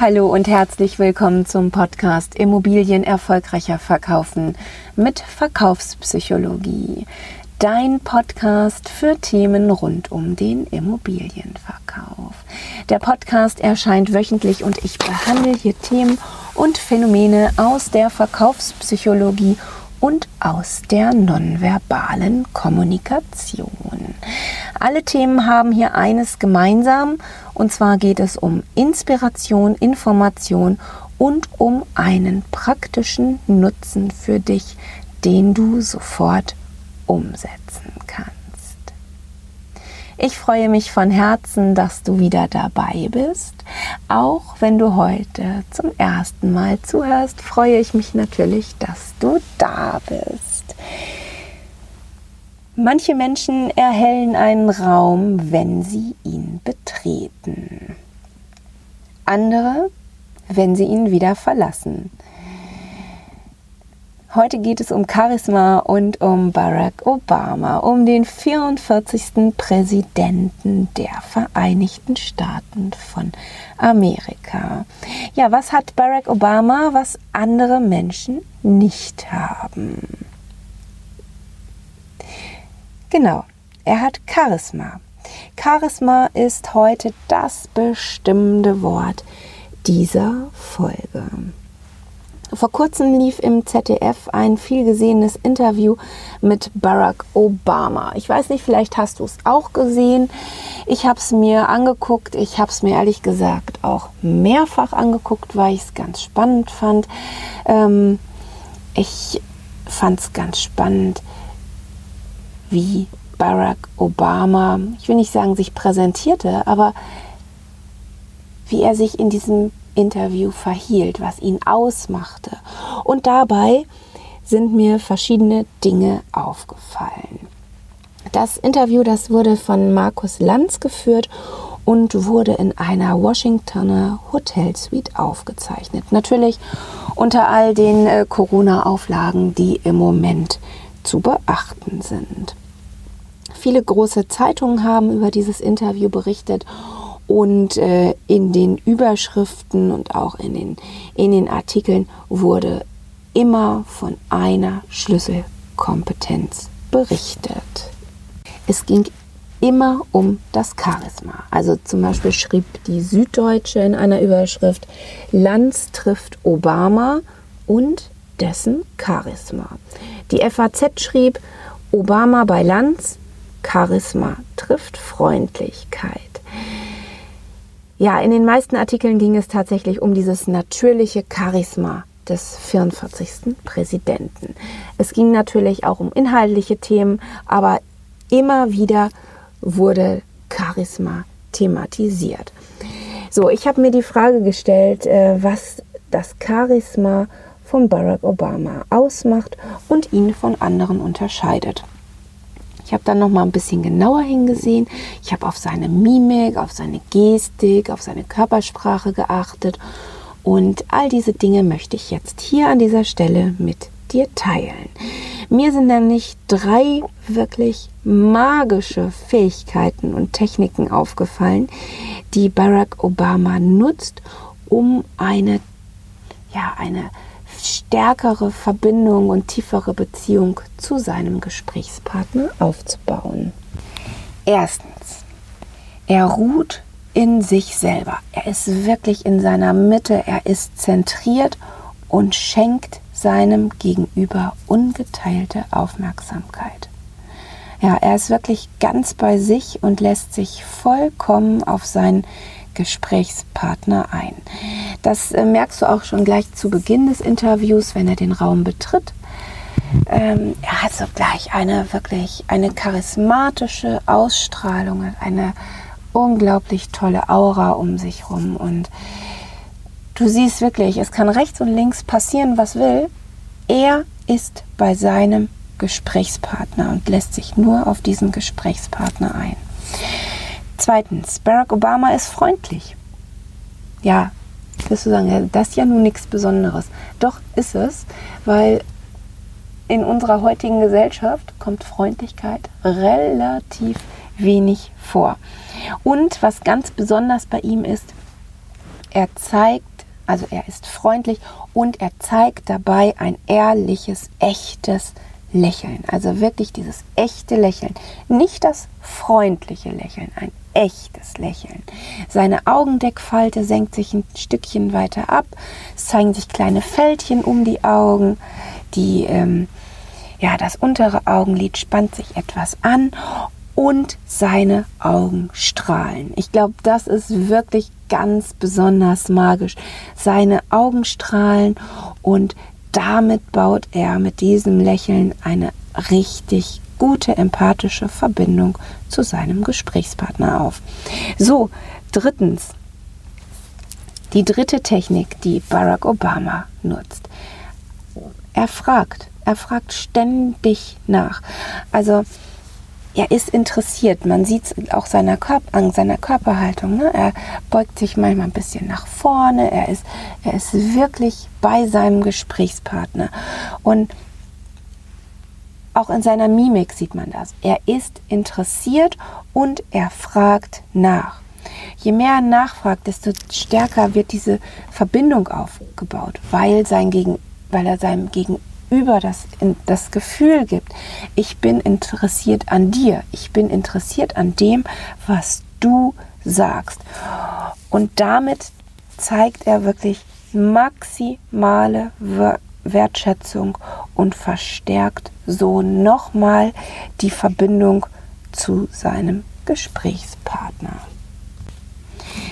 Hallo 0.00 0.26
und 0.26 0.48
herzlich 0.48 0.98
willkommen 0.98 1.44
zum 1.44 1.70
Podcast 1.70 2.34
Immobilien 2.34 3.04
erfolgreicher 3.04 3.78
verkaufen 3.78 4.56
mit 4.96 5.20
Verkaufspsychologie. 5.20 7.06
Dein 7.58 8.00
Podcast 8.00 8.88
für 8.88 9.18
Themen 9.20 9.70
rund 9.70 10.10
um 10.10 10.34
den 10.34 10.66
Immobilienverkauf. 10.66 12.34
Der 12.88 12.98
Podcast 13.00 13.60
erscheint 13.60 14.14
wöchentlich 14.14 14.64
und 14.64 14.82
ich 14.82 14.96
behandle 14.96 15.52
hier 15.52 15.78
Themen 15.78 16.18
und 16.54 16.78
Phänomene 16.78 17.50
aus 17.58 17.90
der 17.90 18.08
Verkaufspsychologie 18.08 19.58
aus 20.40 20.82
der 20.90 21.14
nonverbalen 21.14 22.44
Kommunikation. 22.52 23.70
Alle 24.80 25.04
Themen 25.04 25.46
haben 25.46 25.70
hier 25.70 25.94
eines 25.94 26.40
gemeinsam, 26.40 27.18
und 27.54 27.72
zwar 27.72 27.98
geht 27.98 28.18
es 28.18 28.36
um 28.36 28.64
Inspiration, 28.74 29.76
Information 29.76 30.80
und 31.18 31.48
um 31.58 31.84
einen 31.94 32.42
praktischen 32.50 33.38
Nutzen 33.46 34.10
für 34.10 34.40
dich, 34.40 34.76
den 35.24 35.54
du 35.54 35.80
sofort 35.80 36.56
umsetzen 37.06 37.92
kannst. 38.08 38.41
Ich 40.24 40.38
freue 40.38 40.68
mich 40.68 40.92
von 40.92 41.10
Herzen, 41.10 41.74
dass 41.74 42.04
du 42.04 42.20
wieder 42.20 42.46
dabei 42.46 43.08
bist. 43.10 43.54
Auch 44.06 44.54
wenn 44.60 44.78
du 44.78 44.94
heute 44.94 45.64
zum 45.72 45.90
ersten 45.98 46.52
Mal 46.52 46.80
zuhörst, 46.80 47.40
freue 47.40 47.80
ich 47.80 47.92
mich 47.92 48.14
natürlich, 48.14 48.76
dass 48.78 49.14
du 49.18 49.40
da 49.58 50.00
bist. 50.06 50.76
Manche 52.76 53.16
Menschen 53.16 53.70
erhellen 53.70 54.36
einen 54.36 54.70
Raum, 54.70 55.50
wenn 55.50 55.82
sie 55.82 56.14
ihn 56.22 56.60
betreten. 56.62 57.96
Andere, 59.24 59.90
wenn 60.46 60.76
sie 60.76 60.84
ihn 60.84 61.10
wieder 61.10 61.34
verlassen. 61.34 62.12
Heute 64.34 64.60
geht 64.60 64.80
es 64.80 64.90
um 64.90 65.06
Charisma 65.06 65.80
und 65.80 66.22
um 66.22 66.52
Barack 66.52 67.06
Obama, 67.06 67.76
um 67.76 68.06
den 68.06 68.24
44. 68.24 69.54
Präsidenten 69.58 70.88
der 70.96 71.20
Vereinigten 71.20 72.16
Staaten 72.16 72.92
von 72.94 73.32
Amerika. 73.76 74.86
Ja, 75.34 75.52
was 75.52 75.70
hat 75.70 75.94
Barack 75.96 76.28
Obama, 76.28 76.88
was 76.92 77.18
andere 77.32 77.78
Menschen 77.78 78.40
nicht 78.62 79.30
haben? 79.30 80.24
Genau, 83.10 83.44
er 83.84 84.00
hat 84.00 84.22
Charisma. 84.26 84.98
Charisma 85.62 86.30
ist 86.32 86.72
heute 86.72 87.12
das 87.28 87.68
bestimmende 87.74 88.80
Wort 88.80 89.24
dieser 89.84 90.46
Folge. 90.54 91.52
Vor 92.54 92.70
kurzem 92.70 93.18
lief 93.18 93.38
im 93.38 93.64
ZDF 93.64 94.28
ein 94.28 94.58
viel 94.58 94.84
gesehenes 94.84 95.36
Interview 95.42 95.96
mit 96.42 96.70
Barack 96.74 97.24
Obama. 97.32 98.12
Ich 98.14 98.28
weiß 98.28 98.50
nicht, 98.50 98.62
vielleicht 98.62 98.98
hast 98.98 99.20
du 99.20 99.24
es 99.24 99.38
auch 99.44 99.72
gesehen. 99.72 100.28
Ich 100.86 101.06
habe 101.06 101.18
es 101.18 101.32
mir 101.32 101.70
angeguckt. 101.70 102.34
Ich 102.34 102.58
habe 102.58 102.70
es 102.70 102.82
mir 102.82 102.96
ehrlich 102.96 103.22
gesagt 103.22 103.78
auch 103.82 104.10
mehrfach 104.20 104.92
angeguckt, 104.92 105.56
weil 105.56 105.74
ich 105.74 105.82
es 105.82 105.94
ganz 105.94 106.20
spannend 106.20 106.70
fand. 106.70 107.08
Ähm, 107.64 108.18
ich 108.94 109.40
fand 109.86 110.20
es 110.20 110.32
ganz 110.34 110.60
spannend, 110.60 111.22
wie 112.68 113.06
Barack 113.38 113.88
Obama, 113.96 114.78
ich 115.00 115.08
will 115.08 115.16
nicht 115.16 115.32
sagen, 115.32 115.56
sich 115.56 115.74
präsentierte, 115.74 116.66
aber 116.66 116.92
wie 118.68 118.82
er 118.82 118.94
sich 118.94 119.18
in 119.18 119.30
diesem 119.30 119.72
Interview 119.94 120.50
verhielt, 120.50 121.20
was 121.20 121.40
ihn 121.40 121.58
ausmachte. 121.64 122.56
Und 123.04 123.26
dabei 123.26 123.84
sind 124.44 124.74
mir 124.74 124.98
verschiedene 124.98 125.66
Dinge 125.84 126.22
aufgefallen. 126.32 127.48
Das 128.32 128.56
Interview, 128.56 129.02
das 129.02 129.30
wurde 129.30 129.56
von 129.56 129.92
Markus 129.92 130.38
Lanz 130.38 130.80
geführt 130.80 131.28
und 131.84 132.26
wurde 132.26 132.52
in 132.52 132.76
einer 132.78 133.20
Washingtoner 133.20 134.20
Hotelsuite 134.32 135.18
aufgezeichnet. 135.18 136.04
Natürlich 136.10 136.58
unter 137.14 137.48
all 137.48 137.74
den 137.74 138.06
äh, 138.06 138.24
Corona-Auflagen, 138.28 139.54
die 139.54 139.80
im 139.84 139.96
Moment 139.96 140.58
zu 141.02 141.20
beachten 141.20 142.00
sind. 142.00 142.54
Viele 143.54 143.82
große 143.82 144.28
Zeitungen 144.28 144.82
haben 144.82 145.12
über 145.12 145.30
dieses 145.30 145.60
Interview 145.60 146.08
berichtet 146.08 146.64
und 147.32 147.78
äh, 147.78 148.14
in 148.26 148.52
den 148.52 148.76
Überschriften 148.76 149.90
und 149.90 150.14
auch 150.14 150.34
in 150.34 150.52
den, 150.52 150.76
in 151.14 151.32
den 151.32 151.48
Artikeln 151.48 152.06
wurde 152.28 152.84
immer 153.32 153.84
von 153.88 154.18
einer 154.28 154.82
Schlüsselkompetenz 154.90 156.68
berichtet. 156.90 157.90
Es 158.66 158.84
ging 158.84 159.06
immer 159.62 160.02
um 160.12 160.40
das 160.52 160.74
Charisma. 160.78 161.44
Also 161.50 161.76
zum 161.82 162.02
Beispiel 162.02 162.32
schrieb 162.32 162.66
die 162.84 163.00
Süddeutsche 163.00 163.80
in 163.80 163.94
einer 163.94 164.20
Überschrift, 164.20 164.86
Lanz 165.30 165.90
trifft 165.92 166.38
Obama 166.42 167.20
und 167.66 168.10
dessen 168.40 168.82
Charisma. 169.02 169.78
Die 170.32 170.40
FAZ 170.50 171.00
schrieb, 171.00 171.40
Obama 171.92 172.44
bei 172.44 172.62
Lanz, 172.62 173.16
Charisma 173.66 174.36
trifft 174.56 174.98
Freundlichkeit. 174.98 176.31
Ja, 178.02 178.18
in 178.18 178.32
den 178.32 178.44
meisten 178.44 178.74
Artikeln 178.74 179.20
ging 179.20 179.36
es 179.36 179.46
tatsächlich 179.46 180.02
um 180.02 180.12
dieses 180.12 180.48
natürliche 180.48 181.22
Charisma 181.32 182.02
des 182.28 182.56
44. 182.56 183.54
Präsidenten. 183.64 184.56
Es 184.98 185.12
ging 185.12 185.30
natürlich 185.30 185.84
auch 185.84 186.00
um 186.00 186.10
inhaltliche 186.12 186.78
Themen, 186.78 187.20
aber 187.46 187.78
immer 188.28 188.72
wieder 188.72 189.10
wurde 189.60 190.22
Charisma 190.52 191.22
thematisiert. 191.52 192.52
So, 193.30 193.48
ich 193.48 193.68
habe 193.68 193.80
mir 193.80 193.92
die 193.92 194.02
Frage 194.02 194.42
gestellt, 194.42 195.06
äh, 195.06 195.40
was 195.40 195.80
das 196.10 196.34
Charisma 196.44 197.28
von 197.64 197.88
Barack 197.88 198.24
Obama 198.24 198.82
ausmacht 198.90 199.56
und 199.88 200.12
ihn 200.12 200.34
von 200.34 200.60
anderen 200.60 201.00
unterscheidet. 201.00 201.84
Ich 202.84 202.92
habe 202.92 203.04
dann 203.04 203.18
noch 203.18 203.28
mal 203.28 203.42
ein 203.42 203.52
bisschen 203.52 203.82
genauer 203.82 204.22
hingesehen. 204.22 204.86
Ich 205.22 205.32
habe 205.32 205.46
auf 205.46 205.56
seine 205.56 205.88
Mimik, 205.88 206.56
auf 206.56 206.72
seine 206.72 207.00
Gestik, 207.10 207.90
auf 207.90 208.02
seine 208.02 208.24
Körpersprache 208.24 209.12
geachtet. 209.12 209.78
Und 210.42 210.84
all 210.88 211.08
diese 211.08 211.32
Dinge 211.32 211.62
möchte 211.62 211.96
ich 211.96 212.10
jetzt 212.10 212.40
hier 212.40 212.68
an 212.68 212.78
dieser 212.78 213.04
Stelle 213.04 213.54
mit 213.58 213.88
dir 214.12 214.26
teilen. 214.34 214.88
Mir 215.48 215.72
sind 215.72 215.86
nämlich 215.86 216.36
drei 216.48 217.02
wirklich 217.28 217.88
magische 218.04 219.10
Fähigkeiten 219.28 220.14
und 220.14 220.32
Techniken 220.32 220.90
aufgefallen, 220.90 221.68
die 222.34 222.48
Barack 222.48 223.02
Obama 223.04 223.58
nutzt, 223.58 224.22
um 224.68 225.04
eine, 225.16 225.60
ja, 226.54 226.72
eine 226.78 227.10
stärkere 227.92 228.50
Verbindung 228.50 229.28
und 229.28 229.48
tiefere 229.48 229.92
Beziehung 229.92 230.58
zu 230.78 230.96
seinem 230.96 231.42
Gesprächspartner 231.42 232.48
aufzubauen. 232.58 233.52
Erstens, 234.46 235.24
er 236.06 236.24
ruht 236.24 236.82
in 237.12 237.42
sich 237.42 237.76
selber. 237.76 238.20
Er 238.32 238.46
ist 238.46 238.86
wirklich 238.86 239.26
in 239.26 239.40
seiner 239.40 239.74
Mitte, 239.74 240.22
er 240.26 240.46
ist 240.46 240.80
zentriert 240.80 241.58
und 242.08 242.34
schenkt 242.34 243.00
seinem 243.12 243.68
Gegenüber 243.78 244.54
ungeteilte 244.66 245.66
Aufmerksamkeit. 245.70 246.88
Ja, 247.82 247.96
er 248.00 248.14
ist 248.14 248.30
wirklich 248.30 248.68
ganz 248.78 249.12
bei 249.12 249.38
sich 249.38 249.82
und 249.82 250.00
lässt 250.00 250.34
sich 250.34 250.64
vollkommen 250.64 251.64
auf 251.64 251.84
sein 251.84 252.24
Gesprächspartner 252.74 254.06
ein. 254.12 254.36
Das 255.02 255.32
äh, 255.32 255.44
merkst 255.44 255.82
du 255.82 255.90
auch 255.90 256.04
schon 256.04 256.24
gleich 256.24 256.54
zu 256.54 256.70
Beginn 256.70 257.08
des 257.08 257.20
Interviews, 257.20 257.96
wenn 257.96 258.06
er 258.06 258.14
den 258.14 258.30
Raum 258.30 258.62
betritt. 258.62 259.12
Ähm, 260.06 260.54
er 260.62 260.82
hat 260.82 260.92
so 260.92 261.06
gleich 261.12 261.54
eine 261.54 261.92
wirklich 261.92 262.44
eine 262.46 262.72
charismatische 262.72 264.00
Ausstrahlung, 264.06 265.14
eine 265.18 265.52
unglaublich 266.12 266.90
tolle 266.90 267.28
Aura 267.28 267.70
um 267.70 267.98
sich 267.98 268.30
rum 268.30 268.56
und 268.56 268.90
du 270.14 270.28
siehst 270.28 270.60
wirklich, 270.60 270.98
es 270.98 271.10
kann 271.10 271.28
rechts 271.28 271.60
und 271.60 271.74
links 271.74 272.04
passieren, 272.04 272.56
was 272.56 272.76
will. 272.76 273.08
Er 273.66 274.04
ist 274.28 274.62
bei 274.76 274.94
seinem 274.94 275.48
Gesprächspartner 275.78 276.90
und 276.90 277.08
lässt 277.08 277.34
sich 277.34 277.56
nur 277.56 277.86
auf 277.86 278.00
diesen 278.00 278.32
Gesprächspartner 278.32 279.34
ein. 279.34 279.56
Zweitens, 280.76 281.38
Barack 281.38 281.72
Obama 281.72 282.10
ist 282.10 282.26
freundlich. 282.26 282.96
Ja, 284.02 284.32
wirst 284.88 285.06
du 285.06 285.10
sagen, 285.10 285.50
das 285.52 285.70
ist 285.70 285.76
ja 285.76 285.84
nun 285.84 286.02
nichts 286.02 286.26
Besonderes. 286.26 286.86
Doch 287.18 287.40
ist 287.56 287.74
es, 287.74 288.04
weil 288.44 288.82
in 289.88 290.04
unserer 290.04 290.40
heutigen 290.40 290.80
Gesellschaft 290.80 291.52
kommt 291.58 291.84
Freundlichkeit 291.84 292.68
relativ 292.84 293.96
wenig 294.38 294.90
vor. 294.96 295.36
Und 296.02 296.42
was 296.42 296.62
ganz 296.62 296.90
besonders 296.90 297.46
bei 297.46 297.60
ihm 297.60 297.84
ist, 297.84 298.14
er 299.10 299.28
zeigt, 299.34 299.84
also 300.26 300.46
er 300.50 300.66
ist 300.66 300.86
freundlich 300.86 301.38
und 301.74 302.00
er 302.00 302.10
zeigt 302.18 302.70
dabei 302.70 303.14
ein 303.18 303.36
ehrliches, 303.46 304.30
echtes 304.38 305.12
Lächeln. 305.52 306.04
Also 306.06 306.40
wirklich 306.40 306.72
dieses 306.72 307.04
echte 307.16 307.56
Lächeln. 307.56 307.94
Nicht 308.28 308.64
das 308.64 308.88
freundliche 309.00 309.90
Lächeln, 309.90 310.30
ein 310.36 310.52
echtes 310.74 311.38
Lächeln. 311.38 311.82
Seine 312.28 312.66
Augendeckfalte 312.66 313.64
senkt 313.64 313.94
sich 313.94 314.14
ein 314.14 314.24
Stückchen 314.34 314.92
weiter 314.92 315.30
ab. 315.30 315.46
Es 315.96 316.06
zeigen 316.06 316.34
sich 316.34 316.48
kleine 316.48 316.80
Fältchen 316.80 317.42
um 317.42 317.64
die 317.64 317.84
Augen. 317.84 318.38
Die, 318.94 319.24
ähm, 319.24 319.68
ja, 320.38 320.56
das 320.56 320.76
untere 320.76 321.26
Augenlid 321.26 321.76
spannt 321.76 322.14
sich 322.14 322.36
etwas 322.36 322.76
an 322.82 323.12
und 323.74 324.18
seine 324.26 324.84
Augen 324.98 325.50
strahlen. 325.52 326.32
Ich 326.36 326.52
glaube, 326.52 326.74
das 326.82 327.06
ist 327.06 327.48
wirklich 327.48 327.90
ganz 328.08 328.52
besonders 328.52 329.28
magisch. 329.28 329.76
Seine 330.14 330.60
Augen 330.68 331.04
strahlen 331.04 331.76
und 332.20 332.54
damit 332.92 333.50
baut 333.52 333.88
er 333.92 334.18
mit 334.18 334.40
diesem 334.40 334.78
Lächeln 334.78 335.34
eine 335.42 335.72
richtig 336.10 336.80
gute 336.98 337.36
empathische 337.36 338.08
Verbindung 338.08 338.78
zu 339.08 339.22
seinem 339.22 339.64
Gesprächspartner 339.64 340.60
auf. 340.60 340.80
So, 341.38 341.70
drittens, 342.12 342.68
die 344.32 344.44
dritte 344.44 344.80
Technik, 344.80 345.40
die 345.42 345.60
Barack 345.60 346.04
Obama 346.04 346.66
nutzt. 346.82 347.28
Er 348.54 348.68
fragt, 348.68 349.28
er 349.44 349.56
fragt 349.56 349.92
ständig 349.92 350.96
nach. 351.06 351.42
Also 351.90 352.24
er 353.14 353.30
ist 353.30 353.50
interessiert. 353.50 354.24
Man 354.26 354.44
sieht 354.44 354.64
es 354.64 354.92
auch 354.92 355.06
seiner 355.06 355.36
Körper, 355.36 355.76
an 355.76 355.92
seiner 355.92 356.18
Körperhaltung. 356.18 356.96
Ne? 356.96 357.10
Er 357.12 357.32
beugt 357.70 357.98
sich 357.98 358.16
manchmal 358.16 358.46
ein 358.46 358.52
bisschen 358.52 358.86
nach 358.88 359.06
vorne. 359.06 359.70
Er 359.70 359.88
ist, 359.88 360.04
er 360.44 360.54
ist 360.54 360.72
wirklich 360.72 361.48
bei 361.60 361.86
seinem 361.86 362.22
Gesprächspartner. 362.22 363.28
Und 363.82 364.12
auch 365.94 366.08
in 366.08 366.22
seiner 366.22 366.48
Mimik 366.48 366.92
sieht 366.92 367.14
man 367.14 367.30
das. 367.30 367.54
Er 367.60 367.78
ist 367.86 368.20
interessiert 368.28 369.18
und 369.52 369.82
er 369.90 370.08
fragt 370.08 370.82
nach. 370.94 371.40
Je 371.98 372.12
mehr 372.12 372.36
er 372.36 372.40
nachfragt, 372.40 373.06
desto 373.06 373.32
stärker 373.50 374.14
wird 374.14 374.32
diese 374.32 374.58
Verbindung 374.90 375.48
aufgebaut, 375.48 376.40
weil, 376.50 376.86
sein 376.86 377.10
Gegen, 377.10 377.38
weil 377.70 377.86
er 377.86 377.98
seinem 377.98 378.30
Gegenüber 378.30 378.71
das, 379.20 379.44
das 379.86 380.10
Gefühl 380.10 380.66
gibt, 380.66 380.92
ich 381.34 381.58
bin 381.58 381.80
interessiert 381.80 382.64
an 382.68 382.90
dir, 382.90 383.24
ich 383.32 383.50
bin 383.50 383.70
interessiert 383.70 384.36
an 384.36 384.54
dem, 384.54 384.84
was 385.26 385.62
du 385.80 386.14
sagst. 386.44 387.00
Und 387.90 388.20
damit 388.20 388.70
zeigt 389.16 389.66
er 389.66 389.84
wirklich 389.84 390.24
maximale 390.52 392.12
Wertschätzung 392.84 393.78
und 394.14 394.34
verstärkt 394.34 395.30
so 395.46 395.80
nochmal 395.82 396.72
die 397.20 397.30
Verbindung 397.30 398.06
zu 398.52 398.88
seinem 398.92 399.44
Gesprächspartner. 399.64 400.96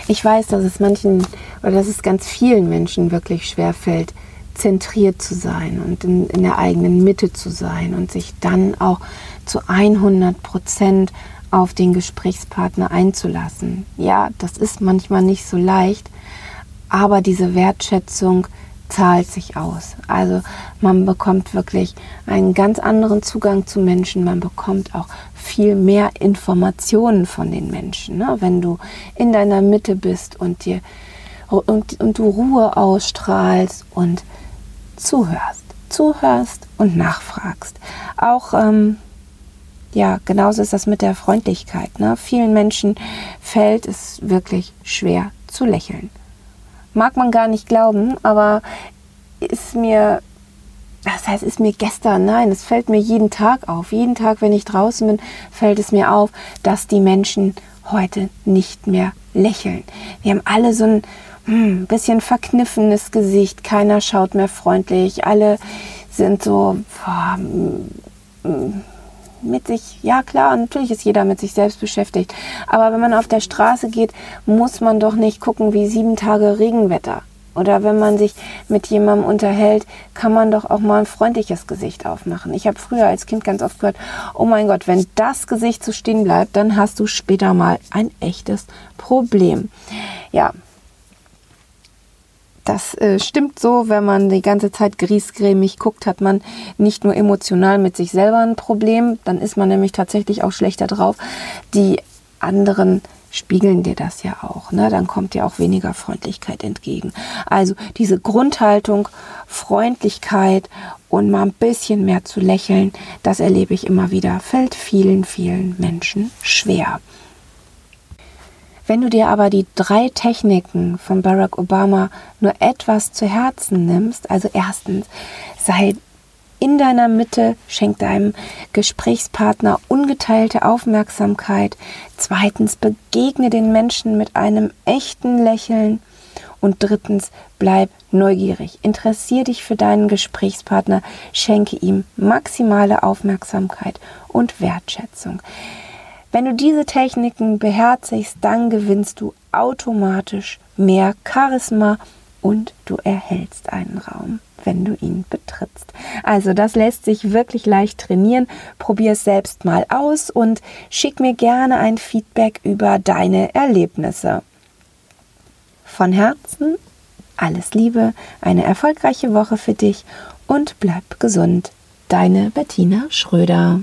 Ich 0.09 0.25
weiß, 0.25 0.49
dass 0.49 0.65
es 0.65 0.81
manchen 0.81 1.27
oder 1.63 1.73
dass 1.73 1.87
es 1.87 2.03
ganz 2.03 2.27
vielen 2.27 2.69
Menschen 2.69 3.11
wirklich 3.11 3.49
schwer 3.49 3.75
fällt, 3.75 4.15
zentriert 4.55 5.23
zu 5.23 5.35
sein 5.35 5.81
und 5.85 6.05
in, 6.05 6.27
in 6.29 6.43
der 6.43 6.59
eigenen 6.59 7.03
Mitte 7.03 7.33
zu 7.33 7.51
sein 7.51 7.95
und 7.95 8.11
sich 8.11 8.35
dann 8.41 8.75
auch 8.81 9.01
zu 9.47 9.61
100 9.67 10.43
Prozent 10.43 11.13
auf 11.51 11.75
den 11.75 11.93
Gesprächspartner 11.93 12.91
einzulassen. 12.91 13.87
Ja, 13.97 14.31
das 14.39 14.57
ist 14.57 14.81
manchmal 14.81 15.23
nicht 15.23 15.47
so 15.47 15.57
leicht, 15.57 16.11
aber 16.89 17.23
diese 17.23 17.55
Wertschätzung 17.55 18.47
zahlt 18.89 19.27
sich 19.27 19.57
aus. 19.57 19.97
Also 20.09 20.43
man 20.81 21.07
bekommt 21.07 21.55
wirklich 21.55 21.95
einen 22.27 22.55
ganz 22.55 22.79
anderen 22.79 23.23
Zugang 23.23 23.67
zu 23.67 23.81
Menschen. 23.81 24.25
Man 24.25 24.41
bekommt 24.41 24.95
auch 24.95 25.07
viel 25.35 25.75
mehr 25.77 26.11
Informationen 26.19 27.27
von 27.27 27.51
den 27.51 27.71
Menschen. 27.71 28.19
Ne? 28.19 28.37
Wenn 28.41 28.61
du 28.61 28.79
in 29.15 29.33
deiner 29.33 29.63
Mitte 29.63 29.97
bist 29.97 30.39
und 30.41 30.65
dir 30.65 30.81
und, 31.51 32.01
und 32.01 32.19
du 32.19 32.29
Ruhe 32.29 32.77
ausstrahlst 32.77 33.85
und 33.95 34.23
zuhörst, 34.97 35.65
zuhörst 35.89 36.67
und 36.79 36.97
nachfragst. 36.97 37.79
Auch 38.17 38.55
ähm, 38.55 38.97
ja, 39.93 40.19
genauso 40.25 40.63
ist 40.63 40.73
das 40.73 40.87
mit 40.87 41.03
der 41.03 41.15
Freundlichkeit. 41.15 41.99
Ne? 41.99 42.17
Vielen 42.17 42.53
Menschen 42.53 42.95
fällt 43.41 43.87
es 43.87 44.21
wirklich 44.23 44.73
schwer 44.85 45.33
zu 45.49 45.65
lächeln 45.65 46.11
mag 46.95 47.17
man 47.17 47.31
gar 47.31 47.49
nicht 47.49 47.69
glauben, 47.69 48.17
aber 48.23 48.63
ist 49.41 49.75
mir, 49.75 50.23
das 51.05 51.27
heißt, 51.27 51.43
ist 51.43 51.61
mir 51.61 51.73
gestern, 51.73 52.25
nein, 52.25 52.51
es 52.51 52.63
fällt 52.63 52.89
mir 52.89 52.99
jeden 52.99 53.31
Tag 53.31 53.69
auf. 53.69 53.93
Jeden 53.93 54.15
Tag, 54.15 54.41
wenn 54.41 54.53
ich 54.53 54.65
draußen 54.65 55.07
bin, 55.07 55.19
fällt 55.51 55.79
es 55.79 55.93
mir 55.93 56.13
auf, 56.13 56.31
dass 56.63 56.87
die 56.87 57.01
Menschen 57.01 57.55
heute 57.91 58.29
nicht 58.45 58.87
mehr 58.87 59.13
lächeln. 59.33 59.85
Wir 60.23 60.33
haben 60.33 60.43
alle 60.45 60.75
so 60.75 60.85
ein 60.85 61.03
hm, 61.47 61.87
bisschen 61.87 62.21
verkniffenes 62.21 63.11
Gesicht, 63.11 63.65
keiner 63.65 64.01
schaut 64.01 64.35
mehr 64.35 64.49
freundlich, 64.49 65.25
alle 65.25 65.59
sind 66.11 66.43
so 66.43 66.77
boah, 67.05 67.39
mit 69.43 69.67
sich, 69.67 69.99
ja 70.03 70.23
klar, 70.23 70.57
natürlich 70.57 70.91
ist 70.91 71.05
jeder 71.05 71.25
mit 71.25 71.41
sich 71.41 71.53
selbst 71.53 71.81
beschäftigt, 71.81 72.35
aber 72.67 72.93
wenn 72.93 73.01
man 73.01 73.15
auf 73.15 73.29
der 73.29 73.41
Straße 73.41 73.89
geht, 73.89 74.13
muss 74.47 74.81
man 74.81 75.01
doch 75.01 75.15
nicht 75.15 75.41
gucken 75.41 75.73
wie 75.73 75.89
sieben 75.89 76.17
Tage 76.17 76.59
Regenwetter. 76.59 77.23
Oder 77.55 77.83
wenn 77.83 77.99
man 77.99 78.17
sich 78.17 78.35
mit 78.69 78.87
jemandem 78.87 79.29
unterhält, 79.29 79.85
kann 80.15 80.33
man 80.33 80.53
doch 80.53 80.71
auch 80.71 80.79
mal 80.79 81.01
ein 81.01 81.07
freundliches 81.07 81.67
Gesicht 81.67 82.07
aufmachen. 82.07 82.55
Ich 82.55 82.67
habe 82.69 82.79
früher 82.79 83.07
als 83.07 83.27
Kind 83.27 83.43
ganz 83.43 83.61
oft 83.61 83.81
gehört, 83.81 83.97
oh 84.35 84.45
mein 84.45 84.69
Gott, 84.69 84.87
wenn 84.87 85.07
das 85.17 85.49
Gesicht 85.49 85.85
so 85.85 85.91
stehen 85.91 86.23
bleibt, 86.23 86.55
dann 86.55 86.77
hast 86.77 87.01
du 87.01 87.09
später 87.09 87.53
mal 87.53 87.79
ein 87.91 88.13
echtes 88.21 88.67
Problem. 88.97 89.69
Ja, 90.31 90.53
das 92.65 92.95
äh, 92.95 93.19
stimmt 93.19 93.59
so, 93.59 93.89
wenn 93.89 94.05
man 94.05 94.29
die 94.29 94.43
ganze 94.43 94.71
Zeit 94.71 94.99
griesgrämig 94.99 95.79
guckt, 95.79 96.07
hat 96.07 96.21
man 96.21 96.43
nicht 96.79 97.05
nur 97.05 97.15
emotional 97.17 97.79
mit 97.79 97.97
sich 97.97 98.11
selber 98.11 98.39
ein 98.39 98.57
Problem, 98.57 99.19
dann 99.25 99.41
ist 99.41 99.57
man 99.57 99.69
nämlich 99.69 99.93
tatsächlich 99.93 100.45
auch 100.45 100.53
schlechter 100.53 100.87
drauf. 100.87 101.17
Die 101.75 102.01
anderen 102.39 103.03
spiegeln 103.31 103.83
dir 103.83 103.95
das 103.95 104.23
ja 104.23 104.39
auch. 104.43 104.73
Ne? 104.73 104.91
Dann 104.91 105.07
kommt 105.07 105.35
dir 105.35 105.47
auch 105.47 105.59
weniger 105.59 105.95
Freundlichkeit 105.95 106.65
entgegen. 106.65 107.13
Also 107.47 107.75
diese 107.97 108.19
Grundhaltung, 108.19 109.09
Freundlichkeit 109.47 110.69
und 111.09 111.31
mal 111.31 111.43
ein 111.43 111.53
bisschen 111.53 112.05
mehr 112.05 112.25
zu 112.25 112.41
lächeln, 112.41 112.93
das 113.23 113.41
erlebe 113.41 113.75
ich 113.75 113.87
immer 113.87 114.11
wieder, 114.11 114.41
fällt 114.41 114.75
vielen, 114.75 115.25
vielen 115.25 115.77
Menschen 115.79 116.31
schwer. 116.43 117.01
Wenn 118.91 119.03
du 119.03 119.09
dir 119.09 119.29
aber 119.29 119.51
die 119.51 119.67
drei 119.77 120.09
Techniken 120.13 120.99
von 120.99 121.23
Barack 121.23 121.59
Obama 121.59 122.11
nur 122.41 122.55
etwas 122.59 123.13
zu 123.13 123.25
Herzen 123.25 123.87
nimmst, 123.87 124.29
also 124.33 124.51
erstens, 124.53 125.07
sei 125.61 125.95
in 126.59 126.77
deiner 126.77 127.07
Mitte, 127.07 127.55
schenk 127.69 128.01
deinem 128.01 128.35
Gesprächspartner 128.73 129.79
ungeteilte 129.87 130.65
Aufmerksamkeit. 130.65 131.77
Zweitens, 132.17 132.75
begegne 132.75 133.49
den 133.49 133.71
Menschen 133.71 134.19
mit 134.19 134.35
einem 134.35 134.73
echten 134.85 135.39
Lächeln. 135.39 136.01
Und 136.61 136.79
drittens, 136.81 137.31
bleib 137.61 137.91
neugierig. 138.11 138.81
Interessier 138.83 139.45
dich 139.45 139.63
für 139.63 139.77
deinen 139.77 140.09
Gesprächspartner, 140.09 141.03
schenke 141.33 141.77
ihm 141.77 142.03
maximale 142.17 143.05
Aufmerksamkeit 143.05 144.01
und 144.27 144.61
Wertschätzung. 144.61 145.41
Wenn 146.33 146.45
du 146.45 146.55
diese 146.55 146.85
Techniken 146.85 147.59
beherzigst, 147.59 148.37
dann 148.41 148.71
gewinnst 148.71 149.21
du 149.21 149.35
automatisch 149.53 150.59
mehr 150.77 151.15
Charisma 151.25 151.99
und 152.41 152.73
du 152.85 152.97
erhältst 153.03 153.73
einen 153.73 153.99
Raum, 153.99 154.41
wenn 154.65 154.85
du 154.85 154.97
ihn 155.01 155.25
betrittst. 155.29 155.93
Also 156.23 156.55
das 156.55 156.77
lässt 156.77 157.05
sich 157.05 157.33
wirklich 157.33 157.67
leicht 157.67 157.99
trainieren. 157.99 158.47
Probier 158.79 159.13
es 159.13 159.25
selbst 159.25 159.65
mal 159.65 159.85
aus 159.89 160.31
und 160.31 160.63
schick 160.89 161.21
mir 161.21 161.35
gerne 161.35 161.79
ein 161.79 161.99
Feedback 161.99 162.61
über 162.63 162.99
deine 162.99 163.55
Erlebnisse. 163.55 164.43
Von 165.85 166.13
Herzen 166.13 166.77
alles 167.41 167.75
Liebe, 167.75 168.13
eine 168.41 168.65
erfolgreiche 168.65 169.33
Woche 169.35 169.57
für 169.57 169.75
dich 169.75 170.05
und 170.47 170.77
bleib 170.81 171.19
gesund. 171.21 171.73
Deine 172.09 172.51
Bettina 172.51 173.05
Schröder. 173.09 173.81